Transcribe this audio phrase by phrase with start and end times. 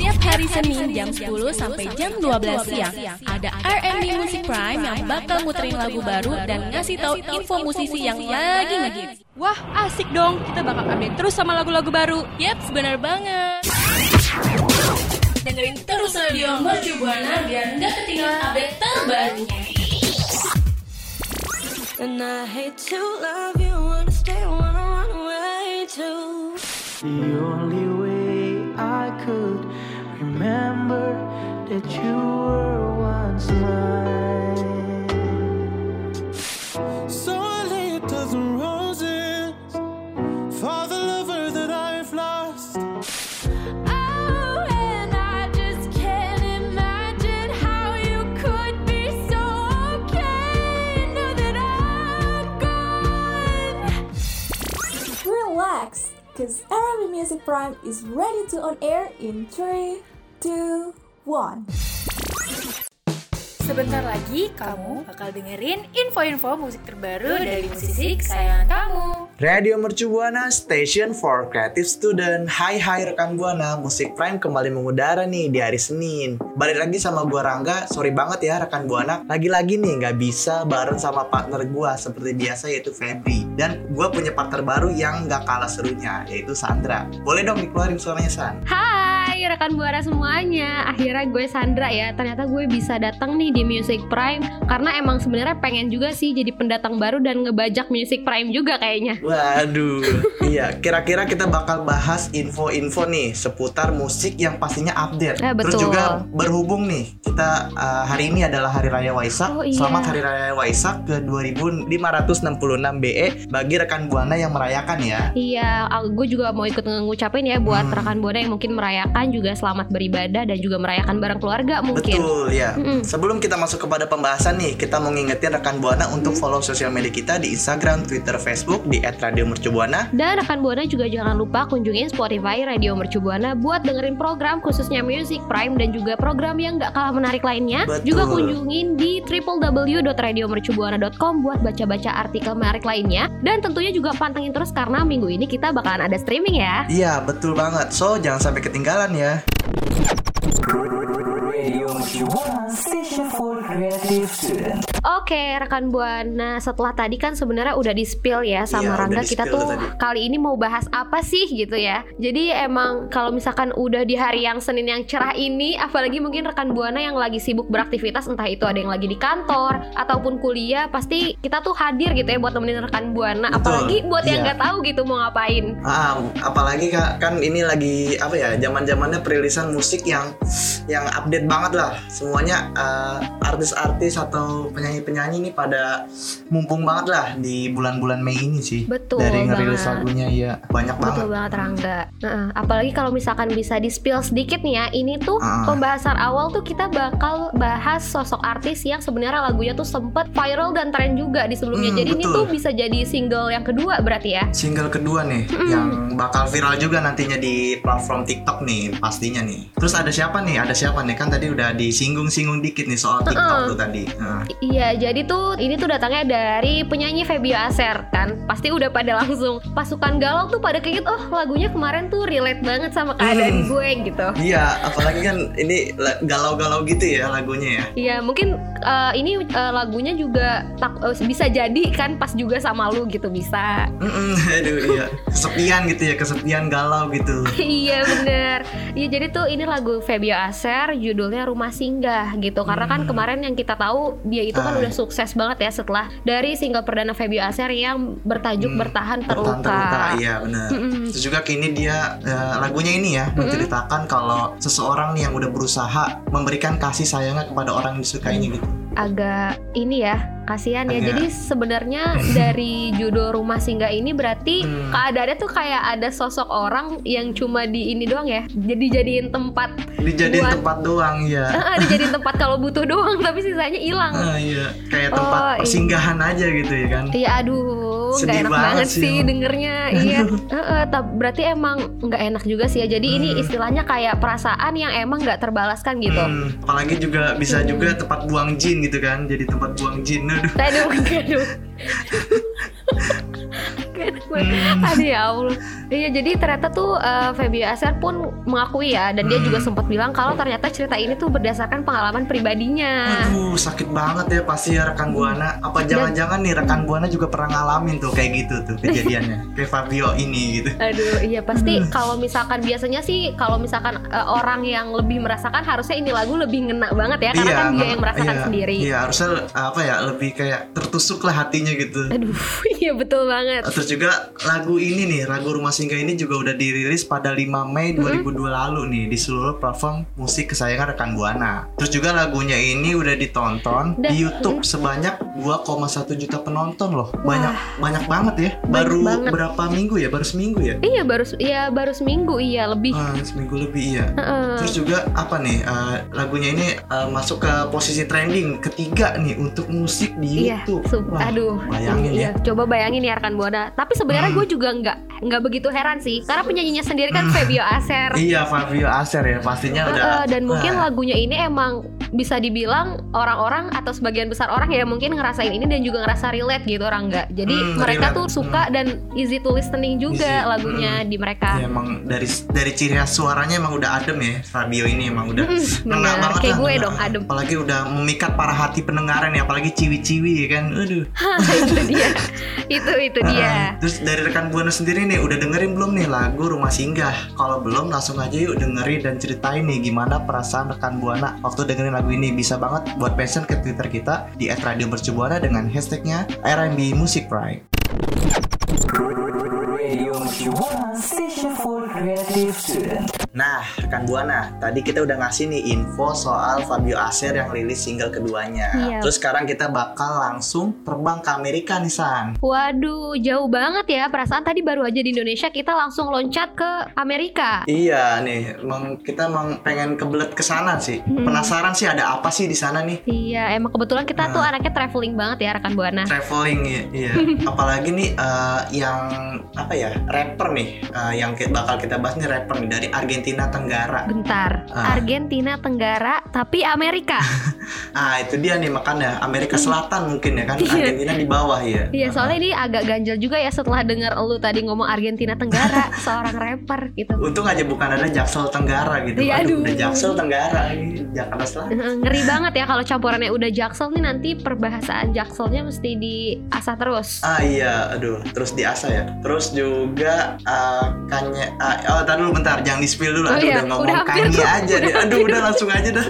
[0.00, 2.94] Tiap hari Senin jam 10 sampai jam 12 siang
[3.28, 8.16] ada R&B Music Prime yang bakal muterin lagu baru dan ngasih tahu info musisi yang
[8.24, 9.20] lagi ngehits.
[9.36, 10.40] Wah, asik dong.
[10.48, 12.24] Kita bakal update terus sama lagu-lagu baru.
[12.40, 13.60] Yap, benar banget.
[15.44, 19.60] Dengerin terus radio Mercu Buana biar nggak ketinggalan update terbarunya.
[22.00, 26.56] And I hate to love you, wanna stay, wanna run away too.
[27.04, 27.79] The only
[31.70, 34.56] that you were once mine.
[37.08, 38.00] So I lay
[40.50, 42.76] for the lover that I've lost.
[42.76, 49.40] Oh, and I just can't imagine how you could be so
[49.94, 51.06] okay.
[51.14, 54.10] Know that I'm gone.
[55.24, 60.02] Relax, because Arabic Music Prime is ready to on air in 3,
[60.40, 60.94] 2,
[61.28, 61.68] 1.
[63.60, 69.08] Sebentar lagi kamu bakal dengerin info-info musik terbaru dari musisi kesayangan kamu.
[69.38, 72.50] Radio Mercu Buana Station for Creative Student.
[72.50, 73.78] Hai hai rekan Buana.
[73.78, 76.40] Musik Prime kembali mengudara nih di hari Senin.
[76.58, 77.86] Balik lagi sama gua Rangga.
[77.86, 79.22] Sorry banget ya rekan Buana.
[79.30, 83.46] Lagi-lagi nih nggak bisa bareng sama partner gua Seperti biasa yaitu Febri.
[83.54, 87.06] Dan gua punya partner baru yang nggak kalah serunya Yaitu Sandra.
[87.22, 88.58] Boleh dong dikeluarin suaranya San?
[88.66, 88.99] Hai
[89.48, 90.84] rekan buana semuanya.
[90.92, 92.12] Akhirnya gue Sandra ya.
[92.12, 96.50] Ternyata gue bisa datang nih di Music Prime Karena emang sebenarnya pengen juga sih Jadi
[96.50, 99.98] pendatang baru dan ngebajak Music Prime juga kayaknya Waduh
[100.46, 105.82] Iya kira-kira kita bakal bahas info-info nih Seputar musik yang pastinya update Eh, Terus betul.
[105.84, 109.74] juga berhubung nih Kita uh, hari ini adalah Hari Raya Waisak Oh, iya.
[109.74, 111.90] Selamat Hari Raya Waisak ke 2566
[112.96, 117.58] BE Bagi rekan Buana yang merayakan ya Iya, aku- gue juga mau ikut ngucapin ya
[117.58, 117.96] buat Hmm.
[117.96, 122.12] rekan buana yang mungkin merayakan juga selamat beribadah dan juga merayakan bareng keluarga mungkin.
[122.12, 122.76] Betul ya.
[122.76, 123.00] Mm-mm.
[123.02, 127.08] Sebelum kita masuk kepada pembahasan nih, kita mau ngingetin rekan Buana untuk follow sosial media
[127.08, 130.12] kita di Instagram, Twitter, Facebook di @radiomercubuana.
[130.12, 135.00] Dan rekan Buana juga jangan lupa kunjungin Spotify Radio Mercu Buana buat dengerin program khususnya
[135.00, 137.88] Music Prime dan juga program yang gak kalah menarik lainnya.
[137.88, 138.12] Betul.
[138.12, 143.32] Juga kunjungin di www.radiomercubuana.com buat baca-baca artikel menarik lainnya.
[143.40, 146.84] Dan tentunya juga pantengin terus karena minggu ini kita bakalan ada streaming ya.
[146.92, 147.96] Iya, betul banget.
[147.96, 149.40] So, jangan sampai ketinggalan ya.
[151.60, 154.89] Radio Q1 Station for Creative Students.
[155.00, 159.48] Oke, rekan Buana, setelah tadi kan sebenarnya udah di spill ya sama Iya, Rangga kita
[159.48, 159.86] tuh tadi.
[159.96, 162.04] kali ini mau bahas apa sih gitu ya.
[162.20, 166.76] Jadi emang kalau misalkan udah di hari yang Senin yang cerah ini, apalagi mungkin rekan
[166.76, 171.32] Buana yang lagi sibuk beraktivitas entah itu ada yang lagi di kantor ataupun kuliah, pasti
[171.40, 173.48] kita tuh hadir gitu ya buat nemenin rekan Buana.
[173.48, 174.52] Betul, Apalagi buat yang iya.
[174.52, 175.64] nggak tahu gitu mau ngapain.
[175.80, 178.52] Ah, apalagi Kak, kan ini lagi apa ya?
[178.60, 180.28] Zaman-zamannya perilisan musik yang
[180.92, 181.96] yang update banget lah.
[182.12, 186.10] Semuanya eh, artis-artis atau penyanyi-penyanyi ini pada
[186.50, 188.82] mumpung banget lah di bulan-bulan Mei ini sih.
[188.84, 191.14] Betul Dari ngerilis lagunya ya banyak banget.
[191.14, 191.98] Betul banget Rangga.
[192.20, 195.62] Nah, apalagi kalau misalkan bisa di spill sedikit nih ya, ini tuh Ah.
[195.64, 200.90] pembahasan awal tuh kita bakal bahas sosok artis yang sebenarnya lagunya tuh sempet viral dan
[200.90, 201.90] tren juga di sebelumnya.
[201.90, 202.34] Hmm, Jadi ini betul.
[202.34, 204.44] tuh bisa jadi single yang kedua berarti ya.
[204.50, 205.86] Single kedua nih yang
[206.18, 209.70] bakal viral juga nantinya di platform TikTok nih pastinya nih.
[209.72, 210.58] Terus ada siapa nih?
[210.58, 211.14] Ada siapa nih?
[211.14, 214.04] Kan tadi udah disinggung-singgung dikit nih soal TikTok tuh tadi.
[214.16, 218.32] Nah, I- Iya, jadi tuh ini tuh datangnya dari penyanyi Febio Aser kan.
[218.48, 222.88] Pasti udah pada langsung pasukan galau tuh pada keinget oh lagunya kemarin tuh relate banget
[222.90, 223.68] sama keadaan Hmm.
[223.68, 224.26] gue gitu.
[224.40, 227.84] Iya, apalagi kan ini la- galau-galau gitu ya lagunya ya.
[227.92, 232.88] Iya mungkin uh, ini uh, lagunya juga tak, uh, bisa jadi kan pas juga sama
[232.88, 233.84] lu gitu bisa.
[234.00, 235.04] Mm-mm, aduh iya.
[235.28, 237.44] Kesepian gitu ya, kesepian galau gitu.
[237.84, 238.64] iya bener.
[238.96, 242.64] Iya jadi tuh ini lagu Febio Aser judulnya Rumah Singgah gitu.
[242.64, 244.76] Karena kan kemarin yang kita tahu dia itu kan Hmm.
[244.76, 244.82] Ah.
[244.86, 249.60] udah sukses banget ya setelah dari single perdana Febio Aser yang bertajuk Hmm, Bertahan Bertahan
[249.60, 249.66] Terluka.
[249.66, 250.68] terluka, iya benar.
[250.70, 251.10] Mm-mm.
[251.10, 256.78] Terus juga kini dia eh, lagunya ini ya menceritakan kalau seseorang yang udah berusaha memberikan
[256.78, 258.66] kasih sayangnya kepada orang yang disukainya gitu.
[258.94, 260.16] Agak ini ya
[260.50, 260.98] kasihan ya.
[260.98, 264.90] Agak- Jadi sebenarnya dari judul Rumah Singgah ini berarti Hmm.
[264.90, 268.42] keadaannya tuh kayak ada sosok orang yang cuma di ini doang ya.
[268.46, 271.44] Jadi jadiin tempat Dijadiin Buat- tempat doang ya.
[271.46, 274.10] Ah, dijadiin tempat kalau butuh doang tapi sisanya hilang.
[274.10, 275.60] Ah, iya, kayak tempat Oh, iya.
[275.60, 277.04] persinggahan aja gitu ya kan.
[277.10, 277.62] Iya aduh
[278.10, 279.26] nggak Sedih enak banget banget sih emang.
[279.28, 279.76] dengernya.
[279.94, 280.20] Iya.
[280.56, 282.88] Heeh, tap- berarti emang nggak enak juga sih ya.
[282.88, 283.40] Jadi ini Hmm.
[283.40, 286.16] istilahnya kayak perasaan yang emang nggak terbalaskan gitu.
[286.18, 290.26] Hmm, apalagi juga bisa juga tempat buang jin gitu kan jadi tempat buang jin
[290.58, 291.44] aduh
[294.02, 294.48] Aduh, aduh.
[294.50, 294.86] Hmm.
[294.86, 295.56] Aduh ya Allah.
[295.86, 298.14] Iya jadi ternyata tuh uh, Febio Aser pun
[298.44, 299.46] mengakui ya dan dia Hmm.
[299.46, 303.24] juga sempat bilang kalau ternyata cerita ini tuh berdasarkan pengalaman pribadinya.
[303.26, 305.58] Aduh, sakit banget ya pasti ya rekan buana.
[305.60, 309.36] Apa jangan-jangan nih rekan buana juga pernah ngalamin tuh kayak gitu tuh kejadiannya.
[309.56, 310.70] kayak Fabio ini gitu.
[310.76, 315.96] Aduh, iya pasti kalau misalkan biasanya sih kalau misalkan uh, orang yang lebih merasakan harusnya
[315.96, 318.76] ini lagu lebih ngena banget ya karena kan dia nge- yang merasakan iya, sendiri.
[318.78, 322.00] Iya, harusnya apa ya lebih kayak tertusuk lah hatinya gitu.
[322.08, 322.36] Aduh,
[322.78, 323.66] iya betul banget.
[323.66, 324.10] Terus juga
[324.40, 328.80] lagu ini nih, lagu Rumah Singgah ini juga udah dirilis pada 5 Mei 2002 lalu
[328.86, 331.66] nih di seluruh platform musik kesayangan rekan Buana.
[331.74, 337.08] Terus juga lagunya ini udah ditonton Dan- di YouTube sebanyak 2,1 juta penonton loh.
[337.20, 338.50] Banyak banyak banget ya.
[338.64, 339.30] Baru banget.
[339.30, 340.08] berapa minggu ya?
[340.08, 340.78] Baru seminggu ya?
[340.78, 342.94] Iya baru iya baru seminggu iya lebih.
[342.94, 344.04] Ah, seminggu lebih iya.
[344.14, 344.62] Heeh.
[344.62, 349.66] Terus juga apa nih eh, lagunya ini eh, masuk ke posisi trending ketiga nih untuk
[349.66, 351.10] musik di Iya, YouTube.
[351.10, 352.42] Wah, aduh, bayangin iya, ya.
[352.46, 353.72] Coba bayangin ya rekan buana.
[353.80, 354.36] Tapi sebenarnya Hmm.
[354.36, 358.12] gue juga nggak nggak begitu heran sih, karena penyanyinya sendiri kan Febio Aser.
[358.12, 360.28] Iya, Fabio Aser ya pastinya udah.
[360.28, 360.84] Dan mungkin Wah.
[360.84, 365.80] lagunya ini emang bisa dibilang orang-orang atau sebagian besar orang ya mungkin ngerasain ini dan
[365.80, 367.26] juga ngerasa relate gitu orang nggak.
[367.30, 368.16] Jadi Hmm, mereka relate.
[368.16, 371.06] tuh suka dan easy to listening juga Easy, lagunya hmm.
[371.06, 371.50] di mereka.
[371.56, 375.42] Ya, emang dari dari ciri khas suaranya emang udah adem ya Fabio ini emang udah
[375.42, 376.20] Mm, ngena bener.
[376.20, 377.22] banget Kayak lah, gue dong, adem.
[377.24, 381.04] apalagi udah memikat para hati pendengaran ya apalagi ciwi-ciwi ya kan aduh
[381.60, 382.10] itu dia.
[382.68, 383.44] Itu itu dia.
[383.44, 387.58] Ah, terus dari rekan buana sendiri nih udah dengerin belum nih lagu Rumah Singgah kalau
[387.58, 391.99] belum langsung aja yuk dengerin dan ceritain nih gimana perasaan rekan buana waktu dengerin lagu
[392.08, 397.68] ini bisa banget buat mention ke twitter kita di @radiomercubuana dengan hashtagnya RMB Music Pride
[403.30, 408.10] Nah, rekan Buana, tadi kita udah ngasih nih info soal Fabio Aser yang rilis single
[408.10, 408.74] keduanya.
[408.74, 408.98] Iya.
[408.98, 412.34] Terus sekarang kita bakal langsung terbang ke Amerika nih San.
[412.42, 414.10] Waduh, jauh banget ya.
[414.10, 417.62] Perasaan tadi baru aja di Indonesia kita langsung loncat ke Amerika.
[417.70, 420.98] Iya nih, emang kita emang pengen kebelet ke sana sih.
[420.98, 421.22] Hmm.
[421.22, 423.06] Penasaran sih ada apa sih di sana nih?
[423.06, 424.50] Iya, emang kebetulan kita tuh Nah.
[424.50, 426.02] anaknya traveling banget ya rekan buana.
[426.02, 427.12] Traveling ya, iya.
[427.54, 428.98] Apalagi nih eh, yang
[429.54, 434.08] apa ya rapper nih, eh, yang bakal kita bahas nih rapper nih dari Argentina Tenggara.
[434.08, 434.96] Bentar, Ah.
[434.96, 437.20] Argentina Tenggara tapi Amerika.
[437.94, 440.90] Ah itu dia nih makanya Amerika Selatan mungkin ya kan, Iya.
[440.90, 441.86] Argentina di bawah ya.
[441.94, 446.34] Iya, soalnya ini agak ganjel juga ya setelah dengar lu tadi ngomong Argentina Tenggara, seorang
[446.34, 447.14] rapper gitu.
[447.18, 449.22] Untung aja bukan ada Jaksel Tenggara gitu.
[449.22, 449.62] Iya, aduh.
[449.62, 450.62] udah Jaksel Tenggara
[451.14, 451.70] Jakarta Selatan.
[451.74, 457.08] Eh, Ngeri banget ya kalau campurannya udah jaksel nih nanti perbahasaan jakselnya mesti diasah terus.
[457.26, 459.04] Ah iya, aduh, terus diasah ya.
[459.22, 460.86] Terus juga uh,
[461.58, 463.26] ah, oh tadi dulu bentar, jangan di spill dulu.
[463.26, 464.46] Oh Aduh, iya, udah ngomong udah hampir Kanye tuh.
[464.48, 464.92] aja deh.
[464.96, 466.06] Aduh, udah langsung aja dah.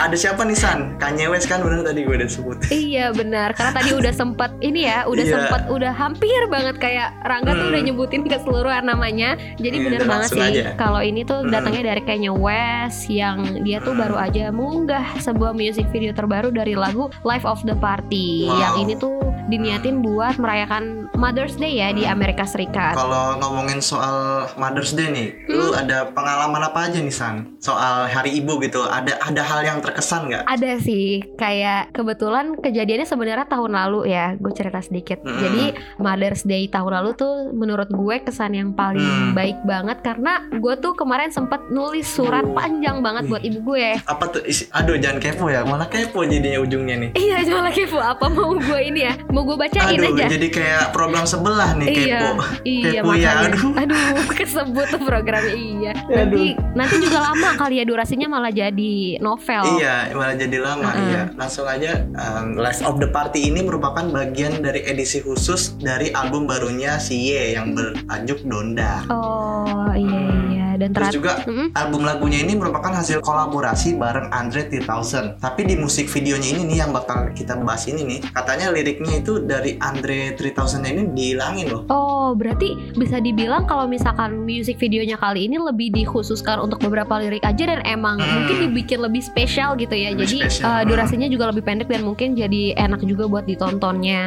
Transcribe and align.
Ada 0.00 0.16
siapa 0.16 0.42
nih 0.42 0.54
San? 0.54 0.96
Kanye 0.96 1.26
West 1.26 1.44
kan 1.44 1.60
bener 1.60 1.82
tadi 1.82 2.02
gue 2.02 2.14
udah 2.14 2.30
sebut. 2.30 2.56
Iya 2.68 3.12
benar, 3.12 3.52
karena 3.52 3.72
tadi 3.74 3.90
udah 3.92 4.12
sempet 4.12 4.50
ini 4.60 4.86
ya, 4.86 5.04
udah 5.04 5.20
Iya. 5.20 5.34
sempet 5.34 5.62
udah 5.68 5.92
hampir 5.92 6.40
banget 6.46 6.76
kayak 6.78 7.08
Rangga 7.20 7.52
tuh 7.52 7.60
Hmm. 7.60 7.70
udah 7.70 7.82
nyebutin 7.82 8.22
keseluruhan 8.24 8.84
namanya. 8.86 9.30
Jadi 9.56 9.76
bener 9.78 10.00
udah 10.00 10.08
banget 10.08 10.30
sih 10.30 10.50
kalau 10.74 11.00
ini 11.00 11.20
tuh 11.22 11.42
Hmm. 11.42 11.50
datangnya 11.50 11.82
dari 11.86 12.02
Kanye 12.02 12.32
West 12.32 13.08
yang 13.08 13.60
dia 13.60 13.76
tuh 13.78 13.92
Hmm. 13.92 14.00
baru 14.00 14.16
aja 14.18 14.44
mengunggah 14.50 15.04
sebuah 15.18 15.52
music 15.52 15.90
video 15.90 16.12
terbaru 16.12 16.48
dari 16.48 16.72
lagu 16.72 17.10
Life 17.20 17.44
of 17.44 17.60
the 17.62 17.76
Party. 17.76 18.46
Wow. 18.46 18.56
Yang 18.56 18.74
ini 18.78 18.94
tuh 18.96 19.16
diniatin 19.46 19.96
buat 20.00 20.38
merayakan 20.38 20.84
Mother's 21.12 21.54
Day 21.54 21.76
ya 21.76 21.90
di 21.90 22.06
Amerika 22.06 22.46
Serikat. 22.46 22.94
Kalau 22.94 23.36
ngomongin 23.36 23.82
soal 23.82 24.46
Mother's 24.54 24.92
Day 24.92 25.10
nih, 25.10 25.28
Hmm. 25.44 25.52
lu 25.52 25.66
ada 25.72 25.89
pengalaman 26.08 26.62
apa 26.62 26.86
aja 26.86 26.96
nih 26.96 27.10
San? 27.10 27.36
Soal 27.58 28.06
Hari 28.06 28.36
Ibu 28.36 28.60
gitu, 28.60 28.82
ada 28.82 29.18
ada 29.18 29.42
hal 29.42 29.60
yang 29.62 29.78
terkesan 29.78 30.26
nggak? 30.26 30.44
Ada 30.44 30.78
sih, 30.78 31.06
kayak 31.34 31.90
kebetulan 31.90 32.56
kejadiannya 32.56 33.04
sebenarnya 33.04 33.46
tahun 33.46 33.72
lalu 33.74 34.08
ya, 34.08 34.34
gue 34.34 34.52
cerita 34.52 34.78
sedikit. 34.78 35.20
Mm-mm. 35.20 35.38
Jadi 35.38 35.64
Mother's 35.96 36.42
Day 36.42 36.66
tahun 36.66 36.92
lalu 36.92 37.10
tuh 37.14 37.34
menurut 37.50 37.88
gue 37.88 38.16
kesan 38.20 38.52
yang 38.52 38.70
paling 38.70 39.02
Hmm. 39.02 39.32
baik 39.32 39.58
banget 39.62 40.00
karena 40.00 40.32
gue 40.50 40.74
tuh 40.76 40.92
kemarin 40.92 41.28
sempet 41.28 41.66
nulis 41.68 42.06
surat 42.06 42.42
Oh. 42.42 42.52
panjang 42.52 43.00
banget 43.00 43.26
buat 43.26 43.42
ibu 43.42 43.58
gue. 43.66 43.98
Apa 44.02 44.24
tuh? 44.28 44.42
isi- 44.42 44.68
Aduh, 44.70 44.96
jangan 44.96 45.18
kepo 45.18 45.46
ya. 45.46 45.62
Malah 45.62 45.86
kepo 45.86 46.22
jadinya 46.22 46.58
ujungnya 46.58 46.96
nih. 46.98 47.10
Iya, 47.12 47.36
cuma 47.46 47.64
lagi 47.64 47.82
kepo 47.82 47.98
apa 47.98 48.26
mau 48.26 48.52
gue 48.52 48.80
ini 48.82 49.00
ya? 49.02 49.14
Mau 49.28 49.42
gue 49.42 49.56
bacain 49.56 49.94
Aduh, 49.94 50.12
aja. 50.12 50.24
jadi 50.28 50.46
kayak 50.48 50.84
program 50.90 51.24
sebelah 51.24 51.74
nih 51.74 51.86
Iya, 51.86 52.18
kepo. 52.18 52.30
iya 52.62 52.90
kepo 52.96 53.12
ya, 53.12 53.30
makanya. 53.30 53.48
aduh. 53.48 53.70
Aduh, 53.76 54.04
kesebut 54.38 54.86
tuh 54.88 55.00
programnya 55.00 55.79
iya. 55.80 55.92
Nanti 56.06 56.44
nanti 56.76 56.96
juga 57.00 57.18
lama 57.32 57.50
kali 57.56 57.80
ya 57.80 57.84
durasinya 57.88 58.28
malah 58.28 58.52
jadi 58.52 59.16
novel. 59.18 59.64
Iya, 59.80 60.12
malah 60.12 60.36
jadi 60.36 60.58
lama. 60.60 60.90
Mm-mm. 60.92 61.08
Iya, 61.08 61.22
langsung 61.34 61.66
aja. 61.66 62.04
Um, 62.12 62.60
Life 62.60 62.84
of 62.84 63.00
the 63.00 63.08
Party 63.08 63.48
ini 63.48 63.64
merupakan 63.64 64.04
bagian 64.12 64.60
dari 64.60 64.84
edisi 64.84 65.24
khusus 65.24 65.80
dari 65.80 66.12
album 66.12 66.44
barunya 66.44 67.00
si 67.00 67.32
Ye 67.32 67.56
yang 67.56 67.72
bertajuk 67.72 68.44
Donda. 68.44 69.08
Oh 69.08 69.90
iya 69.96 70.20
iya 70.28 70.49
dan 70.80 70.96
Terus 70.96 71.12
juga 71.12 71.32
Mm-mm. 71.44 71.76
album 71.76 72.02
lagunya 72.08 72.40
ini 72.40 72.56
merupakan 72.56 72.88
hasil 72.96 73.20
kolaborasi 73.20 74.00
bareng 74.00 74.32
Andre 74.32 74.64
3000. 74.72 75.36
Tapi 75.36 75.60
di 75.68 75.76
musik 75.76 76.08
videonya 76.08 76.56
ini 76.56 76.62
nih 76.64 76.78
yang 76.80 76.90
bakal 76.96 77.28
kita 77.36 77.60
bahas 77.60 77.84
ini 77.84 78.00
nih, 78.02 78.20
katanya 78.32 78.72
liriknya 78.72 79.20
itu 79.20 79.44
dari 79.44 79.76
Andre 79.76 80.32
3000 80.38 80.80
ini 80.88 81.02
dihilangin 81.12 81.66
loh. 81.68 81.82
Oh, 81.92 82.32
berarti 82.32 82.72
bisa 82.96 83.20
dibilang 83.20 83.68
kalau 83.68 83.84
misalkan 83.84 84.46
music 84.46 84.80
videonya 84.80 85.20
kali 85.20 85.44
ini 85.44 85.60
lebih 85.60 85.92
dikhususkan 85.92 86.62
untuk 86.62 86.80
beberapa 86.80 87.20
lirik 87.20 87.44
aja 87.44 87.66
dan 87.66 87.84
emang 87.84 88.16
Hmm. 88.20 88.46
mungkin 88.46 88.56
dibikin 88.70 89.02
lebih 89.02 89.20
spesial 89.20 89.74
gitu 89.74 89.92
ya. 89.92 90.14
Lebih 90.14 90.22
jadi 90.22 90.36
spesial, 90.46 90.70
hmm. 90.70 90.86
durasinya 90.86 91.28
juga 91.28 91.44
lebih 91.50 91.62
pendek 91.66 91.88
dan 91.90 92.06
mungkin 92.06 92.38
jadi 92.38 92.78
enak 92.78 93.02
juga 93.02 93.26
buat 93.26 93.44
ditontonnya 93.44 94.22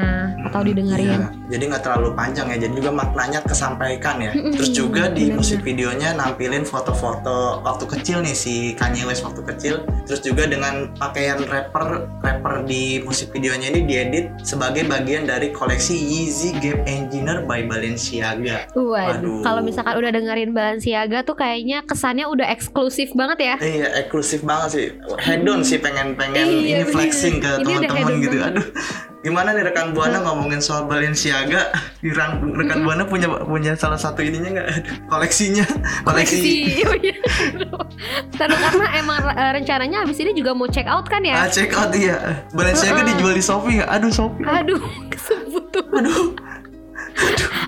atau 0.52 0.60
didengerin. 0.62 1.08
Iya, 1.08 1.28
jadi 1.56 1.64
nggak 1.72 1.84
terlalu 1.88 2.10
panjang 2.14 2.48
ya. 2.52 2.58
Jadi 2.68 2.74
juga 2.76 2.92
maknanya 2.92 3.40
kesampaikan 3.48 4.20
ya. 4.20 4.32
Terus 4.36 4.70
juga 4.76 5.08
di 5.08 5.32
musik 5.32 5.64
videonya 5.64 6.12
nampilin 6.14 6.43
nampilin 6.44 6.68
foto-foto 6.68 7.64
waktu 7.64 7.88
kecil 7.88 8.20
nih 8.20 8.36
si 8.36 8.76
Kanye 8.76 9.08
West 9.08 9.24
waktu 9.24 9.48
kecil. 9.48 9.88
Terus 10.04 10.20
juga 10.20 10.44
dengan 10.44 10.92
pakaian 11.00 11.40
rapper 11.48 12.04
rapper 12.20 12.68
di 12.68 13.00
musik 13.00 13.32
videonya 13.32 13.72
ini 13.72 13.88
diedit 13.88 14.26
sebagai 14.44 14.84
bagian 14.84 15.24
dari 15.24 15.56
koleksi 15.56 15.96
Yeezy 15.96 16.60
Gap 16.60 16.84
Engineer 16.84 17.48
by 17.48 17.64
Balenciaga. 17.64 18.68
Waduh, 18.76 19.40
kalau 19.40 19.64
misalkan 19.64 19.96
udah 20.04 20.12
dengerin 20.12 20.52
Balenciaga 20.52 21.24
tuh 21.24 21.40
kayaknya 21.40 21.80
kesannya 21.88 22.28
udah 22.28 22.52
eksklusif 22.52 23.16
banget 23.16 23.40
ya. 23.40 23.56
Iya, 23.64 23.88
eksklusif 24.04 24.44
banget 24.44 24.70
sih. 24.76 24.88
Hedon 25.24 25.64
sih 25.64 25.80
pengen-pengen 25.80 26.44
Iya, 26.44 26.84
ini 26.84 26.92
flexing 26.92 27.40
ke 27.40 27.64
teman-teman 27.64 28.20
gitu. 28.20 28.38
Aduh, 28.44 28.68
gimana 29.24 29.56
nih 29.56 29.64
rekan 29.64 29.96
buana 29.96 30.20
ngomongin 30.20 30.60
soal 30.60 30.84
Balenciaga? 30.84 31.72
Rekan, 32.00 32.44
rekan 32.54 32.84
buana 32.84 33.08
punya 33.08 33.32
punya 33.42 33.72
salah 33.74 33.96
satu 33.96 34.20
ininya 34.20 34.60
nggak? 34.60 34.68
Aduh, 34.70 34.96
Koleksinya, 35.08 35.66
koleksi. 36.04 36.52
Oh 36.84 36.96
iya. 37.00 37.16
Karena 38.36 38.60
emang 38.94 39.24
eh, 39.32 39.52
rencananya 39.56 40.04
abis 40.04 40.20
ini 40.20 40.36
juga 40.36 40.52
mau 40.52 40.68
check 40.68 40.86
out 40.86 41.08
kan 41.08 41.24
Ah, 41.24 41.48
ya? 41.48 41.50
check 41.50 41.72
out 41.72 41.96
iya. 41.96 42.44
Balenciaga 42.52 43.02
dijual 43.02 43.32
di 43.32 43.42
Shopee 43.42 43.80
nggak? 43.80 43.90
Aduh, 43.90 44.12
Shopee. 44.12 44.44
Aduh, 44.44 44.82
kesebut 45.12 45.66
tuh. 45.72 45.86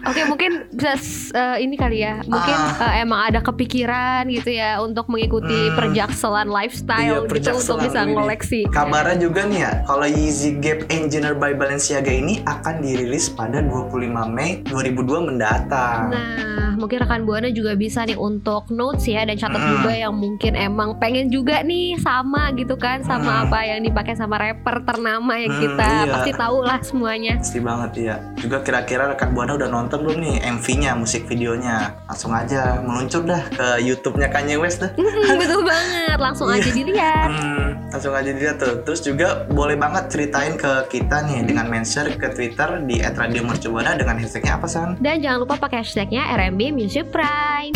Oke, 0.06 0.22
mungkin 0.24 0.52
bisa 0.70 0.94
eh, 1.32 1.58
ini 1.60 1.76
kali 1.76 1.98
ya. 2.00 2.22
Mungkin 2.22 2.56
Ah. 2.56 2.94
eh, 2.94 3.02
emang 3.02 3.26
ada 3.26 3.40
kepikiran 3.40 4.30
gitu 4.30 4.52
ya 4.52 4.78
untuk 4.78 5.08
mengikuti 5.08 5.50
Hmm. 5.66 5.76
perjakselan 5.76 6.48
lifestyle 6.48 7.02
Iya, 7.02 7.18
gitu 7.22 7.32
perjakselan 7.32 7.64
untuk 7.66 7.78
bisa 7.84 8.00
ngoleksi. 8.06 8.60
Kabarnya 8.70 9.18
juga 9.20 9.42
nih 9.44 9.60
ya, 9.60 9.72
kalau 9.84 10.06
Yeezy 10.06 10.58
Gap 10.58 10.86
Engineer 10.90 11.34
by 11.34 11.54
Balenciaga 11.54 12.12
ini 12.12 12.46
akan 12.46 12.80
dirilis 12.80 13.28
pada 13.28 13.60
25 13.60 13.96
Mei 14.28 14.62
2002 14.64 15.20
mendatang. 15.20 16.12
Nah, 16.12 16.75
mungkin 16.86 17.02
rekan 17.02 17.26
buana 17.26 17.50
juga 17.50 17.74
bisa 17.74 18.06
nih 18.06 18.14
untuk 18.14 18.70
notes 18.70 19.04
ya 19.04 19.26
dan 19.26 19.34
catat 19.36 19.58
Hmm. 19.58 19.72
juga 19.74 19.92
yang 19.98 20.14
mungkin 20.14 20.54
emang 20.54 20.96
pengen 20.96 21.28
juga 21.28 21.60
nih 21.60 21.98
sama 21.98 22.54
gitu 22.54 22.78
kan 22.78 23.02
sama 23.02 23.26
Hmm. 23.36 23.44
apa 23.44 23.60
yang 23.66 23.82
dipakai 23.82 24.14
sama 24.14 24.38
rapper 24.38 24.86
ternama 24.86 25.34
yang 25.36 25.50
Hmm, 25.50 25.62
kita 25.66 25.90
iya. 26.00 26.12
pasti 26.12 26.32
tahu 26.32 26.58
lah 26.62 26.78
semuanya. 26.80 27.34
Pasti 27.36 27.58
banget 27.60 27.92
ya. 27.96 28.16
Juga 28.36 28.62
kira-kira 28.62 29.10
rekan 29.10 29.34
buana 29.34 29.56
udah 29.56 29.66
nonton 29.66 29.98
belum 30.00 30.18
nih 30.20 30.36
MV-nya, 30.46 30.94
musik 30.94 31.26
videonya? 31.26 31.98
Langsung 32.06 32.30
aja 32.30 32.78
meluncur 32.80 33.24
dah 33.24 33.42
ke 33.50 33.82
YouTube-nya 33.82 34.30
Kanye 34.30 34.56
West 34.56 34.78
dah. 34.80 34.94
Mm, 34.94 35.10
betul 35.42 35.62
banget, 35.64 36.18
langsung 36.20 36.48
aja 36.48 36.62
Iya. 36.62 36.76
dilihat. 36.76 37.30
Hmm, 37.32 37.70
langsung 37.90 38.14
aja 38.14 38.30
dilihat 38.30 38.58
tuh. 38.58 38.76
Terus 38.84 39.02
juga 39.02 39.28
boleh 39.48 39.74
banget 39.74 40.06
ceritain 40.08 40.54
ke 40.54 40.70
kita 40.92 41.26
nih 41.26 41.42
dengan 41.44 41.66
mention 41.66 42.06
ke 42.12 42.28
Twitter 42.30 42.70
di 42.84 43.02
@radiomercubuana 43.02 43.96
dengan 43.96 44.16
hashtagnya 44.16 44.54
apa 44.54 44.68
san? 44.68 44.94
Dan 44.98 45.18
jangan 45.18 45.42
lupa 45.42 45.56
pakai 45.58 45.82
hashtagnya 45.82 46.28
RMB 46.30 46.62
music 46.76 47.10
prime. 47.10 47.72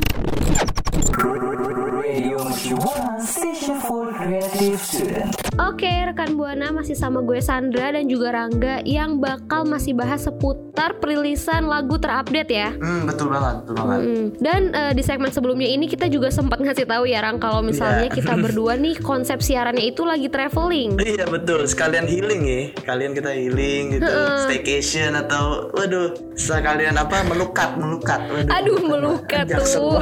Radio 2.04 2.44
Marijuana 2.44 3.22
station 3.22 3.80
for 3.80 4.12
creative 4.12 4.82
students. 4.82 5.49
Oke, 5.60 5.92
rekan 5.92 6.40
Buana 6.40 6.72
masih 6.72 6.96
sama 6.96 7.20
gue 7.20 7.36
Sandra 7.40 7.92
dan 7.92 8.08
juga 8.08 8.32
Rangga 8.32 8.80
yang 8.82 9.20
bakal 9.20 9.68
masih 9.68 9.92
bahas 9.92 10.24
seputar 10.24 10.96
perilisan 10.96 11.68
lagu 11.68 12.00
terupdate 12.00 12.48
ya. 12.50 12.72
Hmm, 12.74 13.04
betul 13.04 13.28
banget, 13.28 13.60
betul 13.62 13.76
banget. 13.76 14.00
Mm-mm. 14.00 14.24
Dan 14.40 14.62
eh, 14.72 14.94
di 14.96 15.04
segmen 15.04 15.28
sebelumnya 15.28 15.68
ini 15.68 15.86
kita 15.86 16.08
juga 16.08 16.32
sempat 16.32 16.64
ngasih 16.64 16.88
tahu 16.88 17.04
ya 17.04 17.20
Rang 17.20 17.38
kalau 17.38 17.60
misalnya 17.60 18.08
Iya. 18.08 18.16
kita 18.16 18.34
berdua 18.48 18.80
nih 18.80 19.04
konsep 19.04 19.44
siarannya 19.44 19.84
itu 19.84 20.08
lagi 20.08 20.32
traveling. 20.32 20.96
Iya 20.96 21.28
betul, 21.28 21.68
sekalian 21.68 22.08
healing 22.08 22.42
ya. 22.42 22.62
Kalian 22.80 23.12
kita 23.12 23.36
healing 23.36 24.00
gitu, 24.00 24.08
staycation 24.48 25.12
atau 25.14 25.68
waduh, 25.72 26.16
sekalian 26.36 26.96
apa 26.96 27.28
melukat, 27.28 27.76
melukat. 27.76 28.24
Waduh, 28.32 28.56
Aduh 28.56 28.80
melukat 28.80 29.44
tuh. 29.52 30.00